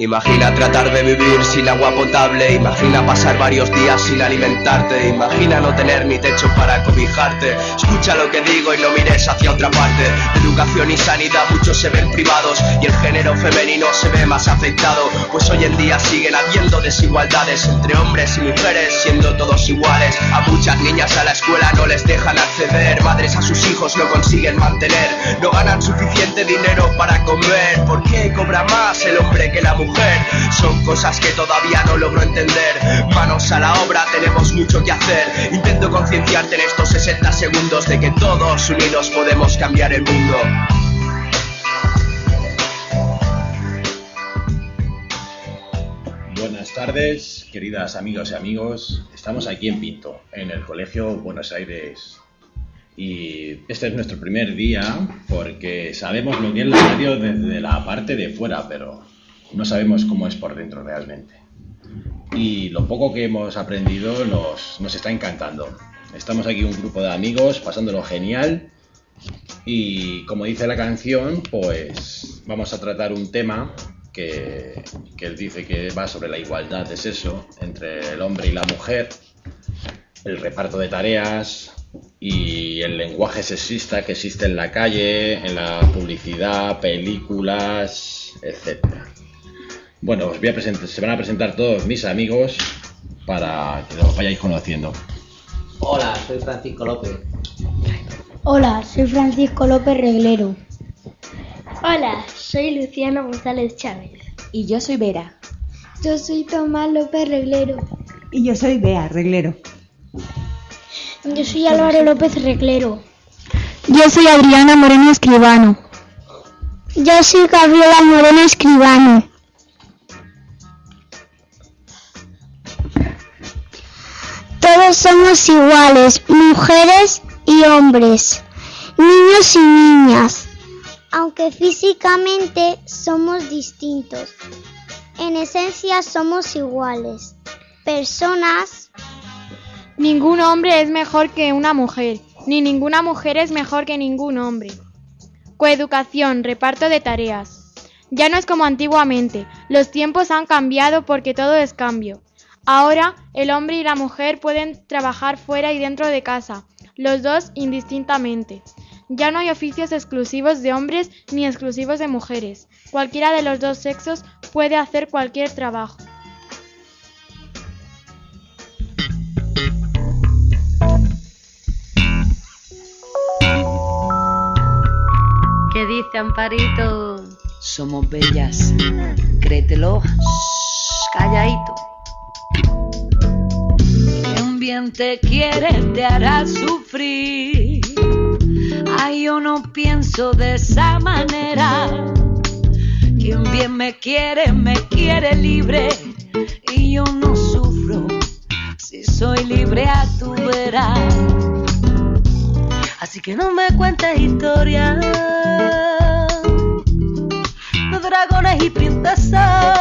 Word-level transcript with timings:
Imagina 0.00 0.54
tratar 0.54 0.92
de 0.92 1.02
vivir 1.02 1.44
sin 1.44 1.68
agua 1.68 1.90
potable, 1.92 2.54
imagina 2.54 3.04
pasar 3.04 3.36
varios 3.36 3.68
días 3.72 4.00
sin 4.00 4.22
alimentarte, 4.22 5.08
imagina 5.08 5.58
no 5.58 5.74
tener 5.74 6.06
ni 6.06 6.20
techo 6.20 6.46
para 6.54 6.84
cobijarte. 6.84 7.56
Escucha 7.76 8.14
lo 8.14 8.30
que 8.30 8.40
digo 8.42 8.72
y 8.72 8.78
no 8.78 8.90
mires 8.90 9.28
hacia 9.28 9.50
otra 9.50 9.68
parte. 9.72 10.04
Educación 10.36 10.92
y 10.92 10.96
sanidad 10.96 11.42
muchos 11.50 11.80
se 11.80 11.88
ven 11.88 12.12
privados 12.12 12.62
y 12.80 12.86
el 12.86 12.92
género 12.98 13.36
femenino 13.38 13.86
se 13.92 14.08
ve 14.10 14.24
más 14.24 14.46
afectado, 14.46 15.10
pues 15.32 15.50
hoy 15.50 15.64
en 15.64 15.76
día 15.76 15.98
siguen 15.98 16.36
habiendo 16.36 16.80
desigualdades 16.80 17.66
entre 17.66 17.96
hombres 17.96 18.38
y 18.38 18.42
mujeres, 18.42 18.94
siendo 19.02 19.36
todos 19.36 19.68
iguales. 19.68 20.16
A 20.32 20.42
muchas 20.42 20.78
niñas 20.78 21.16
a 21.18 21.24
la 21.24 21.32
escuela 21.32 21.72
no 21.74 21.86
les 21.86 22.04
dejan 22.04 22.38
acceder, 22.38 23.02
madres 23.02 23.34
a 23.34 23.42
sus 23.42 23.68
hijos 23.68 23.96
no 23.96 24.08
consiguen 24.10 24.60
mantener, 24.60 25.10
no 25.42 25.50
ganan 25.50 25.82
suficiente 25.82 26.44
dinero 26.44 26.88
para 26.96 27.20
comer. 27.24 27.84
¿Por 27.84 28.00
qué 28.04 28.32
cobra 28.32 28.62
más 28.62 29.04
el 29.04 29.18
hombre 29.18 29.50
que 29.50 29.60
la 29.60 29.74
mujer? 29.74 29.87
Son 30.52 30.84
cosas 30.84 31.20
que 31.20 31.28
todavía 31.32 31.82
no 31.84 31.96
logro 31.96 32.22
entender. 32.22 32.74
Manos 33.14 33.52
a 33.52 33.60
la 33.60 33.74
obra, 33.82 34.04
tenemos 34.12 34.52
mucho 34.52 34.82
que 34.82 34.92
hacer. 34.92 35.52
Intento 35.52 35.90
concienciarte 35.90 36.56
en 36.56 36.62
estos 36.62 36.88
60 36.90 37.30
segundos 37.32 37.86
de 37.86 38.00
que 38.00 38.10
todos 38.12 38.70
unidos 38.70 39.10
podemos 39.10 39.56
cambiar 39.56 39.92
el 39.92 40.02
mundo. 40.02 40.36
Buenas 46.40 46.74
tardes, 46.74 47.46
queridas 47.52 47.94
amigas 47.94 48.30
y 48.30 48.34
amigos. 48.34 49.04
Estamos 49.14 49.46
aquí 49.46 49.68
en 49.68 49.80
Pinto, 49.80 50.22
en 50.32 50.50
el 50.50 50.64
Colegio 50.64 51.16
Buenos 51.18 51.52
Aires. 51.52 52.18
Y 52.96 53.60
este 53.68 53.88
es 53.88 53.94
nuestro 53.94 54.18
primer 54.18 54.56
día 54.56 54.82
porque 55.28 55.94
sabemos 55.94 56.40
lo 56.40 56.52
que 56.52 56.62
es 56.62 56.66
la 56.66 56.76
radio 56.76 57.16
desde 57.16 57.60
la 57.60 57.84
parte 57.84 58.16
de 58.16 58.30
fuera, 58.30 58.68
pero 58.68 59.04
no 59.52 59.64
sabemos 59.64 60.04
cómo 60.04 60.26
es 60.26 60.34
por 60.34 60.54
dentro 60.54 60.82
realmente. 60.82 61.34
Y 62.32 62.68
lo 62.70 62.86
poco 62.86 63.12
que 63.12 63.24
hemos 63.24 63.56
aprendido 63.56 64.24
nos, 64.24 64.80
está 64.94 65.10
encantando. 65.10 65.76
Estamos 66.14 66.46
aquí 66.46 66.64
un 66.64 66.72
grupo 66.72 67.00
de 67.00 67.12
amigos 67.12 67.58
pasándolo 67.60 68.02
genial 68.02 68.70
y 69.64 70.24
como 70.26 70.44
dice 70.44 70.66
la 70.66 70.76
canción, 70.76 71.42
pues 71.50 72.42
vamos 72.46 72.72
a 72.72 72.80
tratar 72.80 73.12
un 73.12 73.30
tema 73.30 73.74
que, 74.12 74.82
que 75.16 75.30
dice 75.30 75.66
que 75.66 75.90
va 75.90 76.06
sobre 76.06 76.28
la 76.28 76.38
igualdad 76.38 76.88
de 76.88 76.96
sexo 76.96 77.46
entre 77.60 78.12
el 78.12 78.22
hombre 78.22 78.48
y 78.48 78.52
la 78.52 78.62
mujer, 78.64 79.08
el 80.24 80.38
reparto 80.38 80.78
de 80.78 80.88
tareas 80.88 81.72
y 82.20 82.80
el 82.82 82.98
lenguaje 82.98 83.42
sexista 83.42 84.04
que 84.04 84.12
existe 84.12 84.46
en 84.46 84.56
la 84.56 84.70
calle, 84.70 85.34
en 85.34 85.54
la 85.54 85.80
publicidad, 85.92 86.80
películas, 86.80 88.32
etcétera. 88.42 89.06
Bueno, 90.08 90.28
os 90.28 90.40
voy 90.40 90.48
a 90.48 90.54
presentar, 90.54 90.88
se 90.88 91.02
van 91.02 91.10
a 91.10 91.16
presentar 91.18 91.54
todos 91.54 91.84
mis 91.84 92.06
amigos 92.06 92.56
para 93.26 93.84
que 93.86 93.96
los 93.96 94.16
vayáis 94.16 94.38
conociendo. 94.38 94.90
Hola, 95.80 96.16
soy 96.26 96.38
Francisco 96.38 96.86
López. 96.86 97.10
Hola, 98.42 98.82
soy 98.84 99.06
Francisco 99.06 99.66
López 99.66 99.98
Reglero. 99.98 100.56
Hola, 101.82 102.24
soy 102.34 102.80
Luciano 102.80 103.24
González 103.24 103.76
Chávez. 103.76 104.12
Y 104.50 104.64
yo 104.64 104.80
soy 104.80 104.96
Vera. 104.96 105.38
Yo 106.02 106.16
soy 106.16 106.44
Tomás 106.44 106.90
López 106.90 107.28
Reglero. 107.28 107.76
Y 108.32 108.46
yo 108.46 108.56
soy 108.56 108.78
Bea 108.78 109.08
Reglero. 109.08 109.56
Yo 111.22 111.44
soy 111.44 111.66
Álvaro 111.66 112.02
López 112.02 112.42
Reglero. 112.42 113.02
Yo 113.88 114.08
soy 114.08 114.26
Adriana 114.26 114.74
Moreno 114.74 115.10
Escribano. 115.10 115.78
Yo 116.96 117.22
soy 117.22 117.46
Gabriela 117.46 118.00
Moreno 118.04 118.40
Escribano. 118.40 119.37
Todos 124.88 125.02
somos 125.02 125.48
iguales, 125.50 126.22
mujeres 126.28 127.20
y 127.44 127.62
hombres, 127.64 128.42
niños 128.96 129.54
y 129.54 129.58
niñas. 129.58 130.48
Aunque 131.12 131.52
físicamente 131.52 132.78
somos 132.86 133.50
distintos, 133.50 134.30
en 135.18 135.36
esencia 135.36 136.02
somos 136.02 136.56
iguales. 136.56 137.36
Personas. 137.84 138.90
Ningún 139.98 140.40
hombre 140.40 140.80
es 140.80 140.88
mejor 140.88 141.28
que 141.32 141.52
una 141.52 141.74
mujer, 141.74 142.20
ni 142.46 142.62
ninguna 142.62 143.02
mujer 143.02 143.36
es 143.36 143.50
mejor 143.50 143.84
que 143.84 143.98
ningún 143.98 144.38
hombre. 144.38 144.70
Coeducación, 145.58 146.44
reparto 146.44 146.88
de 146.88 147.00
tareas. 147.00 147.74
Ya 148.10 148.30
no 148.30 148.38
es 148.38 148.46
como 148.46 148.64
antiguamente, 148.64 149.46
los 149.68 149.90
tiempos 149.90 150.30
han 150.30 150.46
cambiado 150.46 151.04
porque 151.04 151.34
todo 151.34 151.56
es 151.56 151.74
cambio. 151.74 152.22
Ahora 152.70 153.16
el 153.32 153.50
hombre 153.50 153.76
y 153.76 153.82
la 153.82 153.94
mujer 153.94 154.40
pueden 154.40 154.86
trabajar 154.86 155.38
fuera 155.38 155.72
y 155.72 155.78
dentro 155.78 156.06
de 156.06 156.22
casa, 156.22 156.66
los 156.96 157.22
dos 157.22 157.50
indistintamente. 157.54 158.62
Ya 159.08 159.30
no 159.30 159.38
hay 159.38 159.48
oficios 159.48 159.90
exclusivos 159.90 160.60
de 160.60 160.74
hombres 160.74 161.10
ni 161.32 161.46
exclusivos 161.46 161.98
de 161.98 162.08
mujeres. 162.08 162.68
Cualquiera 162.90 163.32
de 163.32 163.40
los 163.40 163.58
dos 163.58 163.78
sexos 163.78 164.22
puede 164.52 164.76
hacer 164.76 165.08
cualquier 165.08 165.50
trabajo. 165.50 165.96
¿Qué 175.72 175.86
dice 175.86 176.18
Amparito? 176.18 177.24
Somos 177.60 178.06
bellas. 178.10 178.74
Créetelo. 179.40 180.02
Calladito. 181.14 181.77
Quien 184.78 184.92
te 184.92 185.18
quiere 185.18 185.72
te 185.92 186.04
hará 186.04 186.46
sufrir. 186.46 187.80
Ay, 189.00 189.24
yo 189.24 189.40
no 189.40 189.60
pienso 189.72 190.30
de 190.30 190.54
esa 190.54 191.00
manera. 191.00 191.88
Quien 193.18 193.42
bien 193.50 193.76
me 193.76 193.98
quiere, 193.98 194.52
me 194.52 194.74
quiere 194.88 195.34
libre. 195.34 195.88
Y 196.76 196.92
yo 196.92 197.02
no 197.06 197.34
sufro. 197.34 198.06
Si 198.78 199.02
soy 199.02 199.44
libre 199.46 199.84
a 199.84 200.06
tu 200.20 200.32
verás. 200.34 201.16
Así 203.00 203.20
que 203.20 203.34
no 203.34 203.52
me 203.52 203.76
cuentes 203.76 204.16
historias 204.16 205.00
de 205.00 205.10
dragones 207.98 208.62
y 208.62 208.70
princesas. 208.70 209.77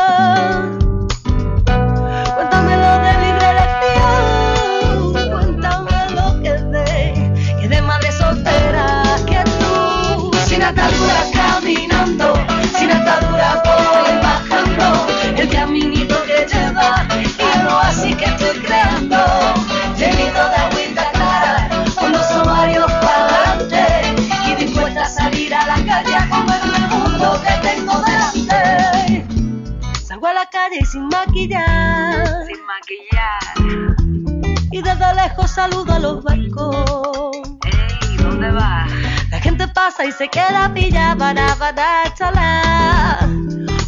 Maquillar. 31.38 32.46
Sin 32.48 32.66
maquillar. 32.66 33.40
Y 34.72 34.82
desde 34.82 35.16
lejos 35.16 35.52
saludo 35.52 35.94
a 35.94 36.00
los 36.00 36.24
barcos. 36.24 37.38
Ey, 37.66 38.18
¿dónde 38.18 38.52
vas? 38.52 38.92
La 39.30 39.40
gente 39.40 39.68
pasa 39.68 40.06
y 40.06 40.12
se 40.12 40.28
queda 40.30 40.72
pillada 40.74 41.16
para 41.16 41.56
para 41.56 42.14
chala. 42.16 43.20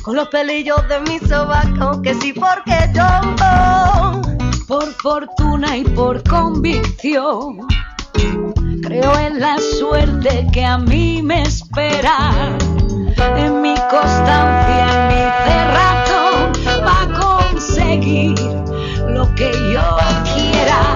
Con 0.04 0.16
los 0.16 0.28
pelillos 0.30 0.88
de 0.88 1.00
mi 1.02 1.20
sobaco, 1.20 2.02
que 2.02 2.14
sí 2.16 2.34
porque 2.34 2.90
yo, 2.94 3.06
por 4.68 4.86
fortuna 5.02 5.78
y 5.78 5.84
por 5.84 6.24
convicción, 6.24 7.68
Creo 8.82 9.20
en 9.20 9.40
la 9.40 9.58
suerte 9.78 10.48
que 10.52 10.66
a 10.66 10.78
mí 10.78 11.22
me 11.22 11.44
espera, 11.44 12.58
en 13.38 13.62
mi 13.62 13.76
constancia, 13.76 14.88
en 14.94 15.08
mi 15.10 15.20
para 15.46 15.69
lo 19.08 19.34
que 19.36 19.52
yo 19.72 19.98
quiera. 20.34 20.96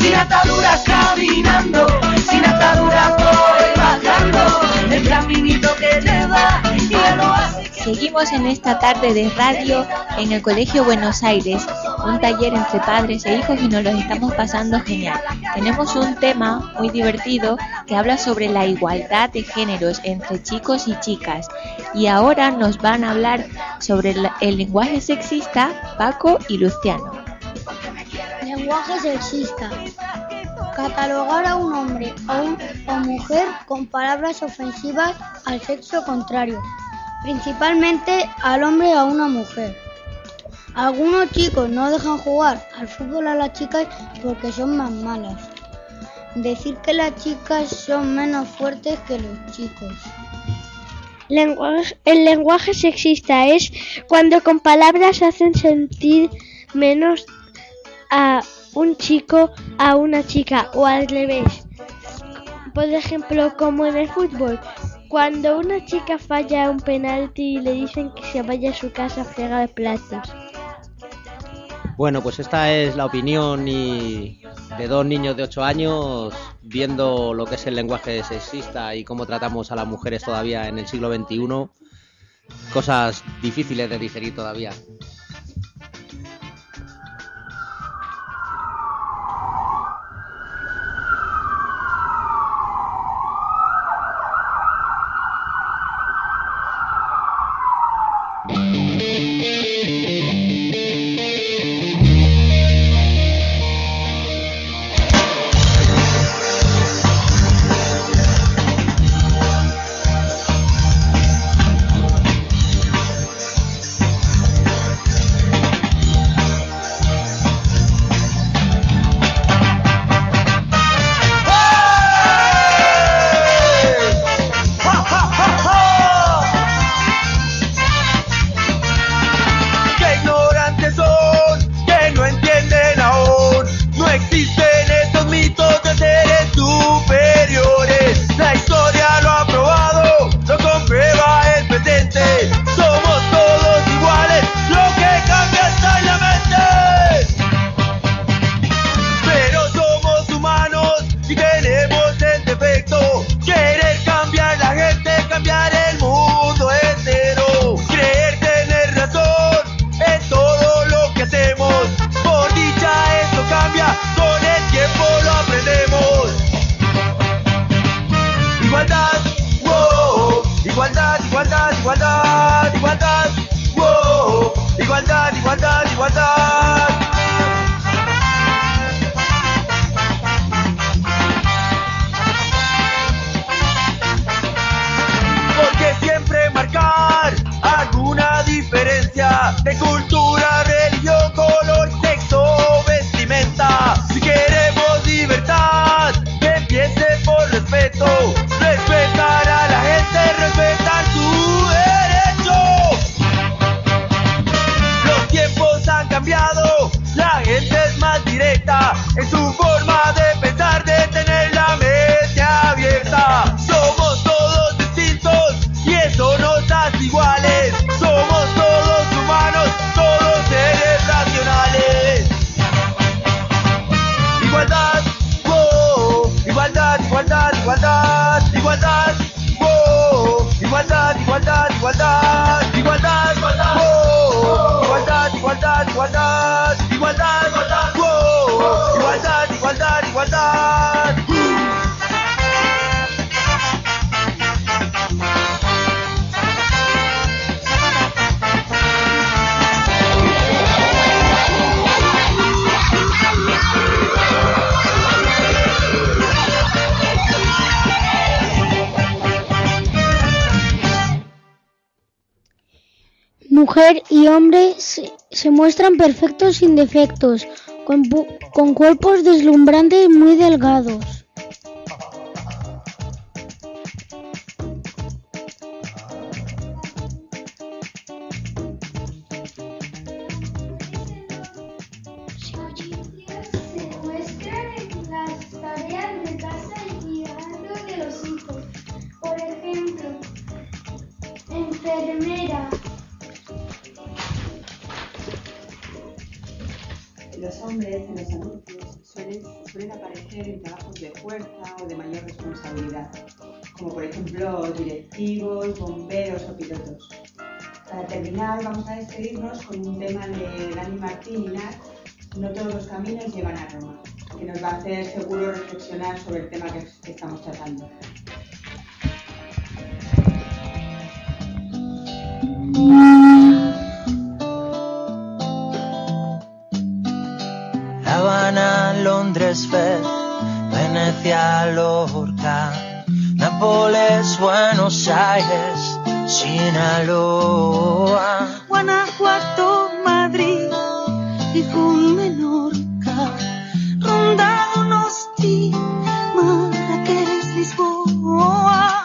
Sin 0.00 0.14
ataduras 0.14 0.82
caminando, 0.84 1.86
sin 2.28 2.44
ataduras 2.44 3.12
voy 3.18 3.70
bajando, 3.76 4.94
el 4.94 5.08
caminito 5.08 5.68
que 5.76 6.00
lleva 6.00 6.62
y 6.76 6.94
oasis 6.94 7.70
que 7.70 7.84
Seguimos 7.84 8.32
en 8.32 8.46
esta 8.46 8.78
tarde 8.78 9.14
de 9.14 9.30
radio 9.30 9.86
en 10.18 10.32
el 10.32 10.42
Colegio 10.42 10.84
Buenos 10.84 11.22
Aires, 11.22 11.66
un 12.04 12.20
taller 12.20 12.54
entre 12.54 12.80
padres 12.80 13.24
e 13.26 13.38
hijos 13.38 13.60
y 13.60 13.68
nos 13.68 13.84
lo 13.84 13.90
estamos 13.90 14.34
pasando 14.34 14.80
genial. 14.80 15.20
Tenemos 15.54 15.94
un 15.94 16.14
tema 16.16 16.72
muy 16.78 16.90
divertido 16.90 17.56
que 17.86 17.96
habla 17.96 18.18
sobre 18.18 18.48
la 18.48 18.66
igualdad 18.66 19.30
de 19.30 19.42
géneros 19.42 20.00
entre 20.04 20.42
chicos 20.42 20.88
y 20.88 20.98
chicas. 21.00 21.48
Y 21.94 22.06
ahora 22.06 22.50
nos 22.50 22.78
van 22.78 23.04
a 23.04 23.12
hablar 23.12 23.46
sobre 23.80 24.14
el, 24.40 24.56
lenguaje 24.56 25.00
sexista 25.00 25.70
Paco 25.98 26.38
y 26.48 26.58
Luciano. 26.58 27.12
Lenguaje 28.42 29.00
sexista. 29.00 29.70
Catalogar 30.74 31.46
a 31.46 31.56
un 31.56 31.72
hombre 31.74 32.14
o, 32.28 32.92
o 32.92 32.98
mujer 33.00 33.46
con 33.66 33.86
palabras 33.86 34.42
ofensivas 34.42 35.14
al 35.44 35.60
sexo 35.60 36.02
contrario, 36.04 36.62
principalmente 37.22 38.28
al 38.42 38.62
hombre 38.62 38.94
o 38.94 39.00
a 39.00 39.04
una 39.04 39.28
mujer. 39.28 39.81
Algunos 40.74 41.30
chicos 41.32 41.68
no 41.68 41.90
dejan 41.90 42.16
jugar 42.18 42.66
al 42.78 42.88
fútbol 42.88 43.26
a 43.28 43.34
las 43.34 43.52
chicas 43.52 43.86
porque 44.22 44.50
son 44.52 44.76
más 44.76 44.90
malas. 44.90 45.36
Decir 46.34 46.76
que 46.78 46.94
las 46.94 47.14
chicas 47.16 47.68
son 47.68 48.14
menos 48.14 48.48
fuertes 48.48 48.98
que 49.06 49.18
los 49.18 49.52
chicos. 49.54 49.92
Lenguaje- 51.28 51.98
el 52.06 52.24
lenguaje 52.24 52.72
sexista 52.74 53.46
es 53.46 53.70
cuando 54.08 54.42
con 54.42 54.60
palabras 54.60 55.22
hacen 55.22 55.54
sentir 55.54 56.30
menos 56.72 57.26
a 58.10 58.40
un 58.74 58.96
chico 58.96 59.50
a 59.78 59.96
una 59.96 60.26
chica 60.26 60.70
o 60.74 60.86
al 60.86 61.06
revés. 61.06 61.66
Por 62.74 62.84
ejemplo, 62.84 63.54
como 63.58 63.84
en 63.84 63.96
el 63.96 64.08
fútbol, 64.08 64.58
cuando 65.08 65.58
una 65.58 65.84
chica 65.84 66.18
falla 66.18 66.70
un 66.70 66.80
penalti 66.80 67.56
y 67.56 67.60
le 67.60 67.72
dicen 67.72 68.10
que 68.14 68.24
se 68.32 68.40
vaya 68.40 68.70
a 68.70 68.74
su 68.74 68.90
casa 68.90 69.20
a 69.20 69.24
fregar 69.24 69.68
platos. 69.68 70.30
Bueno, 71.96 72.22
pues 72.22 72.38
esta 72.38 72.72
es 72.72 72.96
la 72.96 73.04
opinión 73.04 73.68
y 73.68 74.42
de 74.78 74.88
dos 74.88 75.04
niños 75.04 75.36
de 75.36 75.42
8 75.42 75.62
años 75.62 76.34
viendo 76.62 77.34
lo 77.34 77.44
que 77.44 77.56
es 77.56 77.66
el 77.66 77.74
lenguaje 77.74 78.24
sexista 78.24 78.94
y 78.94 79.04
cómo 79.04 79.26
tratamos 79.26 79.70
a 79.70 79.76
las 79.76 79.86
mujeres 79.86 80.24
todavía 80.24 80.68
en 80.68 80.78
el 80.78 80.86
siglo 80.86 81.14
XXI. 81.14 81.68
Cosas 82.72 83.22
difíciles 83.42 83.90
de 83.90 83.98
digerir 83.98 84.34
todavía. 84.34 84.72
Igualdad, 171.82 172.74
igualdad, 172.76 173.30
wow, 173.74 174.52
igualdad, 174.78 175.34
igualdad, 175.34 175.92
igualdad. 175.92 176.91
Igualdad, 236.02 236.81
Mujer 263.62 264.02
y 264.10 264.26
hombre 264.26 264.74
se, 264.76 265.50
muestran 265.52 265.96
perfectos 265.96 266.56
sin 266.56 266.74
defectos, 266.74 267.46
con 267.84 268.74
cuerpos 268.74 269.22
deslumbrantes 269.22 270.08
muy 270.08 270.34
delgados. 270.34 271.21
Como 303.78 303.94
por 303.94 304.04
ejemplo 304.04 304.70
directivos, 304.72 305.78
bomberos 305.78 306.42
o 306.48 306.56
pilotos. 306.56 307.08
Para 307.88 308.06
terminar, 308.06 308.64
vamos 308.64 308.88
a 308.88 308.96
despedirnos 308.96 309.62
con 309.66 309.86
un 309.86 309.98
tema 309.98 310.26
de 310.26 310.72
Dani 310.74 310.98
Martín 310.98 311.54
y 311.54 312.40
No 312.40 312.50
todos 312.52 312.74
los 312.74 312.86
caminos 312.86 313.34
llevan 313.34 313.56
a 313.56 313.68
Roma, 313.68 314.00
que 314.38 314.44
nos 314.44 314.62
va 314.62 314.68
a 314.68 314.76
hacer 314.76 315.04
seguro 315.04 315.52
reflexionar 315.52 316.18
sobre 316.18 316.40
el 316.40 316.50
tema 316.50 316.66
que 316.72 317.10
estamos 317.10 317.42
tratando. 317.42 317.90
Habana, 328.06 328.94
Londres, 329.02 329.66
Fez, 329.70 330.00
Venecia, 330.70 331.66
Lorca, 331.72 332.91
Nápoles, 333.62 334.36
Buenos 334.40 335.06
Aires, 335.06 335.96
Sinaloa. 336.26 337.84
Guanajuato, 338.66 339.88
Madrid, 340.04 340.68
Gijón, 341.52 342.16
Menorca, 342.16 343.30
Ronda, 344.00 344.66
Donosti, 344.74 345.70
Marrakech, 346.34 347.54
Lisboa. 347.54 349.04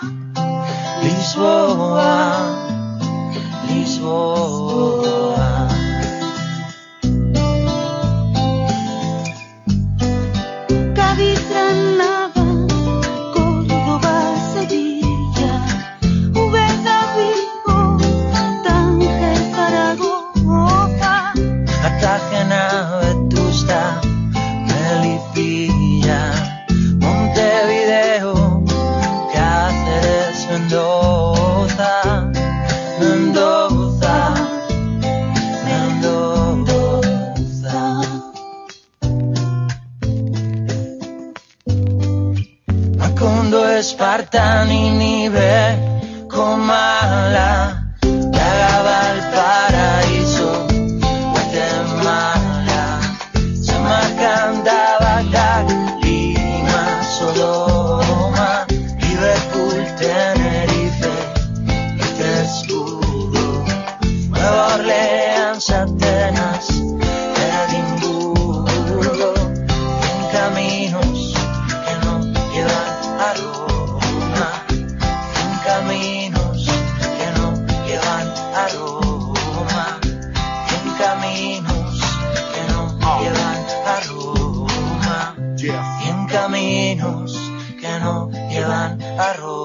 Lisboa, 1.03 2.57
Lisboa. 3.69 4.96
despertant 43.87 44.71
i 44.75 44.89
ni 44.91 45.29
bé 45.31 46.27
com 46.27 46.71
a 46.75 47.31
la 47.31 47.76
jalan 88.67 88.91
arus 89.15 89.56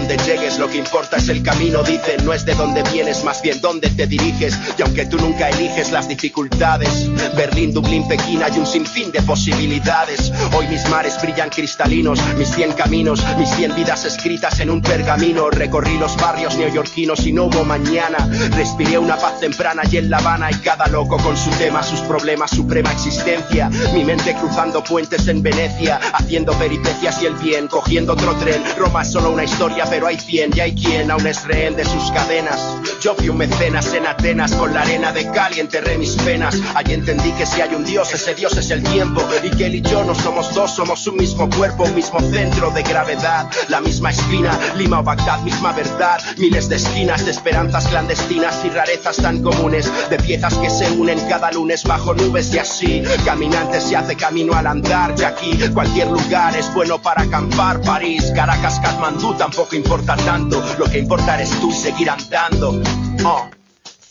donde 0.00 0.16
llegues, 0.24 0.58
lo 0.58 0.68
que 0.68 0.78
importa 0.78 1.18
es 1.18 1.28
el 1.28 1.42
camino, 1.42 1.82
dicen. 1.82 2.24
No 2.24 2.32
es 2.32 2.46
de 2.46 2.54
dónde 2.54 2.82
vienes, 2.84 3.22
más 3.22 3.42
bien 3.42 3.60
dónde 3.60 3.90
te 3.90 4.06
diriges. 4.06 4.58
Y 4.78 4.82
aunque 4.82 5.04
tú 5.04 5.18
nunca 5.18 5.50
eliges 5.50 5.92
las 5.92 6.08
dificultades, 6.08 7.06
Berlín, 7.36 7.74
Dublín, 7.74 8.08
Pekín, 8.08 8.42
hay 8.42 8.58
un 8.58 8.66
sinfín 8.66 9.12
de 9.12 9.20
posibilidades. 9.22 10.32
Hoy 10.56 10.68
mis 10.68 10.88
mares 10.88 11.20
brillan 11.20 11.50
cristalinos, 11.50 12.18
mis 12.38 12.48
cien 12.48 12.72
caminos, 12.72 13.22
mis 13.36 13.50
cien 13.50 13.74
vidas 13.74 14.06
escritas 14.06 14.58
en 14.60 14.70
un 14.70 14.80
pergamino. 14.80 15.50
Recorrí 15.50 15.98
los 15.98 16.16
barrios 16.16 16.56
neoyorquinos 16.56 17.26
y 17.26 17.32
no 17.32 17.44
hubo 17.44 17.62
mañana. 17.64 18.26
Respiré 18.56 18.98
una 18.98 19.16
paz 19.16 19.38
temprana 19.40 19.82
y 19.90 19.98
en 19.98 20.08
La 20.08 20.16
Habana 20.16 20.50
y 20.50 20.54
cada 20.54 20.86
loco 20.86 21.18
con 21.18 21.36
su 21.36 21.50
tema, 21.50 21.82
sus 21.82 22.00
problemas, 22.00 22.52
suprema 22.52 22.90
existencia. 22.90 23.68
Mi 23.92 24.04
mente 24.04 24.34
cruzando 24.34 24.82
puentes 24.82 25.28
en 25.28 25.42
Venecia, 25.42 26.00
haciendo 26.14 26.54
peripecias 26.54 27.22
y 27.22 27.26
el 27.26 27.34
bien, 27.34 27.68
cogiendo 27.68 28.14
otro 28.14 28.34
tren. 28.36 28.62
Roma 28.78 29.02
es 29.02 29.12
solo 29.12 29.30
una 29.30 29.44
historia, 29.44 29.84
pero 29.90 30.06
hay 30.06 30.18
cien 30.18 30.52
y 30.54 30.60
hay 30.60 30.74
quien 30.74 31.10
aún 31.10 31.26
es 31.26 31.44
rehén 31.44 31.74
de 31.76 31.84
sus 31.84 32.10
cadenas. 32.12 32.76
Yo 33.00 33.14
fui 33.14 33.28
un 33.28 33.38
mecenas 33.38 33.92
en 33.94 34.06
Atenas, 34.06 34.52
con 34.52 34.74
la 34.74 34.82
arena 34.82 35.12
de 35.12 35.30
cal 35.30 35.56
y 35.56 35.60
enterré 35.60 35.96
mis 35.98 36.14
penas. 36.16 36.56
Allí 36.74 36.92
entendí 36.92 37.32
que 37.32 37.46
si 37.46 37.60
hay 37.60 37.74
un 37.74 37.84
Dios, 37.84 38.12
ese 38.12 38.34
Dios 38.34 38.56
es 38.56 38.70
el 38.70 38.82
tiempo. 38.82 39.22
Y 39.42 39.50
que 39.50 39.66
él 39.66 39.74
y 39.76 39.80
yo 39.80 40.04
no 40.04 40.14
somos 40.14 40.54
dos, 40.54 40.74
somos 40.74 41.06
un 41.06 41.16
mismo 41.16 41.48
cuerpo, 41.50 41.84
un 41.84 41.94
mismo 41.94 42.20
centro 42.20 42.70
de 42.70 42.82
gravedad. 42.82 43.50
La 43.68 43.80
misma 43.80 44.10
espina, 44.10 44.58
Lima 44.76 45.00
o 45.00 45.02
Bagdad, 45.02 45.40
misma 45.40 45.72
verdad. 45.72 46.20
Miles 46.36 46.68
de 46.68 46.76
esquinas 46.76 47.24
de 47.24 47.30
esperanzas 47.30 47.88
clandestinas 47.88 48.62
y 48.64 48.68
rarezas 48.68 49.16
tan 49.16 49.42
comunes. 49.42 49.90
De 50.10 50.18
piezas 50.18 50.54
que 50.58 50.70
se 50.70 50.90
unen 50.92 51.18
cada 51.28 51.50
lunes 51.52 51.84
bajo 51.84 52.14
nubes 52.14 52.52
y 52.54 52.58
así. 52.58 53.02
Caminante 53.24 53.80
se 53.80 53.96
hace 53.96 54.14
camino 54.14 54.52
al 54.54 54.66
andar. 54.66 55.14
Y 55.18 55.22
aquí 55.24 55.58
cualquier 55.72 56.08
lugar 56.08 56.54
es 56.56 56.72
bueno 56.74 57.00
para 57.00 57.22
acampar. 57.22 57.80
París, 57.80 58.30
Caracas, 58.34 58.78
Katmandú 58.80 59.34
tampoco 59.34 59.69
importa 59.76 60.16
tanto. 60.16 60.62
Lo 60.78 60.86
que 60.86 60.98
importa 60.98 61.36
eres 61.36 61.50
tú 61.60 61.70
y 61.70 61.74
seguir 61.74 62.10
andando. 62.10 62.80
Oh. 63.24 63.48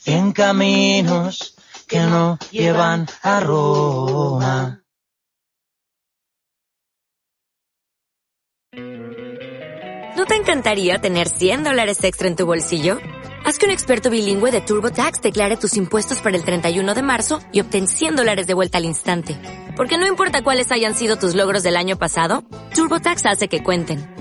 Cien 0.02 0.32
caminos 0.32 1.56
que 1.88 2.00
no 2.00 2.38
llevan 2.52 3.08
a 3.24 3.40
Roma. 3.40 4.82
¿No 10.16 10.26
te 10.26 10.36
encantaría 10.36 11.00
tener 11.00 11.30
100 11.30 11.64
dólares 11.64 12.04
extra 12.04 12.28
en 12.28 12.36
tu 12.36 12.46
bolsillo? 12.46 12.98
Haz 13.46 13.58
que 13.58 13.66
un 13.66 13.72
experto 13.72 14.10
bilingüe 14.10 14.52
de 14.52 14.60
TurboTax 14.62 15.22
declare 15.22 15.56
tus 15.56 15.78
impuestos 15.78 16.20
para 16.20 16.36
el 16.36 16.44
31 16.44 16.94
de 16.94 17.02
marzo 17.02 17.40
y 17.54 17.62
obtén 17.62 17.88
100 17.88 18.18
dólares 18.18 18.46
de 18.46 18.54
vuelta 18.54 18.78
al 18.78 18.86
instante. 18.86 19.38
Porque 19.78 19.98
no 19.98 20.06
importa 20.06 20.44
cuáles 20.44 20.72
hayan 20.72 20.94
sido 20.94 21.16
tus 21.16 21.36
logros 21.36 21.64
del 21.64 21.78
año 21.78 21.98
pasado, 21.98 22.44
TurboTax 22.76 23.26
hace 23.26 23.48
que 23.48 23.64
cuenten. 23.64 24.19